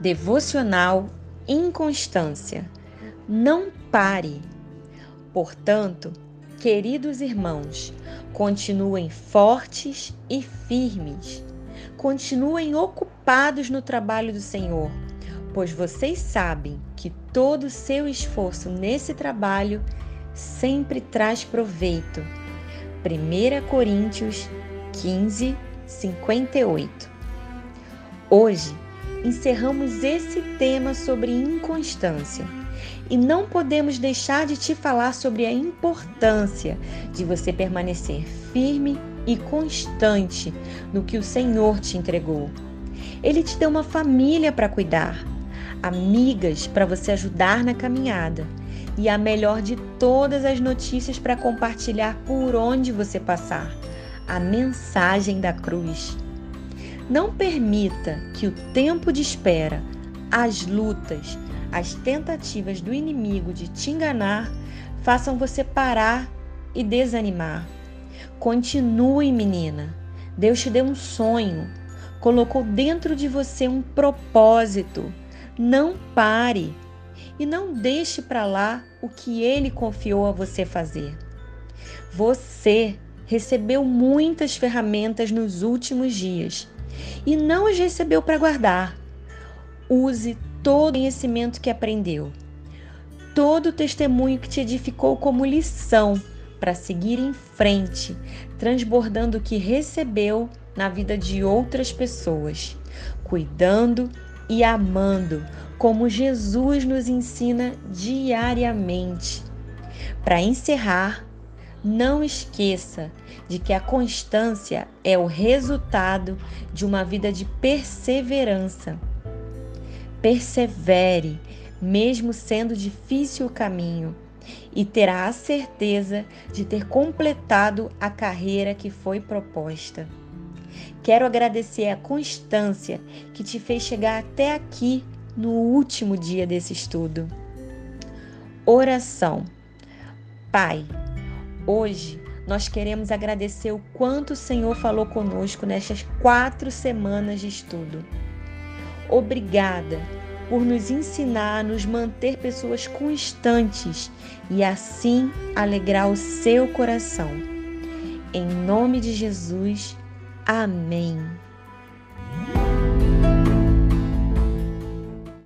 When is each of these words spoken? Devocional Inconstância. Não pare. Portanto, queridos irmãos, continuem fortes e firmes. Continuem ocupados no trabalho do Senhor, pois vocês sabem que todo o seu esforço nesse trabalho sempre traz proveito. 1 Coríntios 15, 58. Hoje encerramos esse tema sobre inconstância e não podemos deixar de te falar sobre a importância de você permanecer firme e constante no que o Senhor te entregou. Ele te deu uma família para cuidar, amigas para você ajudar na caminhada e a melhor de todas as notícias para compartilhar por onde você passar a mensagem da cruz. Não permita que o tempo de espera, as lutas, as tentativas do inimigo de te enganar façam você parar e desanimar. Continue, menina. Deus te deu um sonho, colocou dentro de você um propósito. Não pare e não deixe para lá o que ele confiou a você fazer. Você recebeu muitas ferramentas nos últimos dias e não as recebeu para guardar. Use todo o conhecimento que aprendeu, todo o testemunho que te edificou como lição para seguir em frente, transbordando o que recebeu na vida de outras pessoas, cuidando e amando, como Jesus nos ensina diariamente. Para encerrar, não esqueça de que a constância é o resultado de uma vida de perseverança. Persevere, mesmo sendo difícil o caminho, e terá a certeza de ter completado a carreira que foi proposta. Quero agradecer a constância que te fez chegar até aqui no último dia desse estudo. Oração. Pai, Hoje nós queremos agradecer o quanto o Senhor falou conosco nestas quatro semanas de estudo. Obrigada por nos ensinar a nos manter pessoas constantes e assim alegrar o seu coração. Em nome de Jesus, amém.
Devocional 0.00 1.08
Inconstância. 1.46 2.68
Não 3.28 3.70
pare. 3.92 4.42
Portanto, 5.32 6.12
queridos 6.58 7.20
irmãos, 7.20 7.94
continuem 8.32 9.08
fortes 9.08 10.12
e 10.28 10.42
firmes. 10.42 11.44
Continuem 11.96 12.74
ocupados 12.74 13.70
no 13.70 13.80
trabalho 13.80 14.32
do 14.32 14.40
Senhor, 14.40 14.90
pois 15.54 15.70
vocês 15.70 16.18
sabem 16.18 16.80
que 16.96 17.10
todo 17.32 17.64
o 17.64 17.70
seu 17.70 18.08
esforço 18.08 18.68
nesse 18.68 19.14
trabalho 19.14 19.80
sempre 20.34 21.00
traz 21.00 21.44
proveito. 21.44 22.20
1 23.04 23.68
Coríntios 23.68 24.48
15, 24.92 25.56
58. 25.86 27.10
Hoje 28.28 28.83
encerramos 29.24 30.04
esse 30.04 30.42
tema 30.58 30.92
sobre 30.94 31.32
inconstância 31.32 32.44
e 33.08 33.16
não 33.16 33.46
podemos 33.46 33.98
deixar 33.98 34.46
de 34.46 34.56
te 34.56 34.74
falar 34.74 35.14
sobre 35.14 35.46
a 35.46 35.52
importância 35.52 36.78
de 37.12 37.24
você 37.24 37.52
permanecer 37.52 38.24
firme 38.52 38.98
e 39.26 39.36
constante 39.36 40.52
no 40.92 41.02
que 41.02 41.16
o 41.16 41.22
Senhor 41.22 41.80
te 41.80 41.96
entregou. 41.96 42.50
Ele 43.22 43.42
te 43.42 43.56
deu 43.56 43.70
uma 43.70 43.82
família 43.82 44.52
para 44.52 44.68
cuidar, 44.68 45.24
amigas 45.82 46.66
para 46.66 46.84
você 46.84 47.12
ajudar 47.12 47.64
na 47.64 47.74
caminhada 47.74 48.46
e 48.96 49.08
a 49.08 49.18
melhor 49.18 49.60
de 49.62 49.76
todas 49.98 50.44
as 50.44 50.60
notícias 50.60 51.18
para 51.18 51.36
compartilhar 51.36 52.16
por 52.26 52.54
onde 52.54 52.92
você 52.92 53.18
passar 53.18 53.74
a 54.26 54.38
mensagem 54.38 55.40
da 55.40 55.52
cruz. 55.52 56.16
Não 57.08 57.34
permita 57.34 58.18
que 58.32 58.46
o 58.46 58.52
tempo 58.72 59.12
de 59.12 59.20
espera, 59.20 59.82
as 60.30 60.66
lutas, 60.66 61.38
as 61.70 61.92
tentativas 61.96 62.80
do 62.80 62.94
inimigo 62.94 63.52
de 63.52 63.68
te 63.68 63.90
enganar 63.90 64.50
façam 65.02 65.36
você 65.36 65.62
parar 65.62 66.26
e 66.74 66.82
desanimar. 66.82 67.68
Continue, 68.38 69.30
menina. 69.32 69.94
Deus 70.36 70.62
te 70.62 70.70
deu 70.70 70.82
um 70.82 70.94
sonho, 70.94 71.70
colocou 72.20 72.64
dentro 72.64 73.14
de 73.14 73.28
você 73.28 73.68
um 73.68 73.82
propósito. 73.82 75.12
Não 75.58 75.96
pare 76.14 76.74
e 77.38 77.44
não 77.44 77.74
deixe 77.74 78.22
para 78.22 78.46
lá 78.46 78.82
o 79.02 79.10
que 79.10 79.42
ele 79.42 79.70
confiou 79.70 80.24
a 80.24 80.32
você 80.32 80.64
fazer. 80.64 81.14
Você 82.14 82.98
recebeu 83.26 83.84
muitas 83.84 84.56
ferramentas 84.56 85.30
nos 85.30 85.62
últimos 85.62 86.14
dias 86.14 86.72
e 87.26 87.36
não 87.36 87.66
as 87.66 87.78
recebeu 87.78 88.22
para 88.22 88.38
guardar. 88.38 88.96
Use 89.88 90.36
todo 90.62 90.96
o 90.96 90.98
conhecimento 90.98 91.60
que 91.60 91.70
aprendeu, 91.70 92.32
todo 93.34 93.66
o 93.66 93.72
testemunho 93.72 94.38
que 94.38 94.48
te 94.48 94.60
edificou 94.60 95.16
como 95.16 95.44
lição 95.44 96.20
para 96.58 96.74
seguir 96.74 97.18
em 97.18 97.32
frente, 97.32 98.16
transbordando 98.58 99.38
o 99.38 99.40
que 99.40 99.56
recebeu 99.58 100.48
na 100.74 100.88
vida 100.88 101.16
de 101.18 101.44
outras 101.44 101.92
pessoas, 101.92 102.76
cuidando 103.22 104.08
e 104.48 104.64
amando, 104.64 105.44
como 105.78 106.08
Jesus 106.08 106.84
nos 106.84 107.08
ensina 107.08 107.74
diariamente. 107.90 109.42
Para 110.24 110.40
encerrar, 110.40 111.26
não 111.84 112.24
esqueça 112.24 113.12
de 113.46 113.58
que 113.58 113.74
a 113.74 113.80
constância 113.80 114.88
é 115.04 115.18
o 115.18 115.26
resultado 115.26 116.38
de 116.72 116.86
uma 116.86 117.04
vida 117.04 117.30
de 117.30 117.44
perseverança. 117.44 118.98
Persevere, 120.22 121.38
mesmo 121.80 122.32
sendo 122.32 122.74
difícil 122.74 123.46
o 123.46 123.50
caminho, 123.50 124.16
e 124.74 124.84
terá 124.84 125.26
a 125.26 125.32
certeza 125.32 126.24
de 126.52 126.64
ter 126.64 126.88
completado 126.88 127.90
a 128.00 128.08
carreira 128.08 128.74
que 128.74 128.88
foi 128.88 129.20
proposta. 129.20 130.08
Quero 131.02 131.26
agradecer 131.26 131.88
a 131.90 131.96
constância 131.96 133.00
que 133.34 133.44
te 133.44 133.60
fez 133.60 133.82
chegar 133.82 134.20
até 134.20 134.54
aqui 134.54 135.04
no 135.36 135.50
último 135.50 136.16
dia 136.16 136.46
desse 136.46 136.72
estudo. 136.72 137.28
Oração. 138.66 139.44
Pai, 140.50 140.84
Hoje 141.66 142.20
nós 142.46 142.68
queremos 142.68 143.10
agradecer 143.10 143.72
o 143.72 143.80
quanto 143.94 144.34
o 144.34 144.36
Senhor 144.36 144.76
falou 144.76 145.06
conosco 145.06 145.64
nestas 145.64 146.06
quatro 146.20 146.70
semanas 146.70 147.40
de 147.40 147.48
estudo. 147.48 148.04
Obrigada 149.08 149.98
por 150.48 150.60
nos 150.60 150.90
ensinar 150.90 151.60
a 151.60 151.62
nos 151.62 151.86
manter 151.86 152.36
pessoas 152.36 152.86
constantes 152.86 154.10
e 154.50 154.62
assim 154.62 155.32
alegrar 155.56 156.10
o 156.10 156.16
seu 156.16 156.68
coração. 156.68 157.30
Em 158.32 158.46
nome 158.46 159.00
de 159.00 159.14
Jesus, 159.14 159.96
amém. 160.44 161.18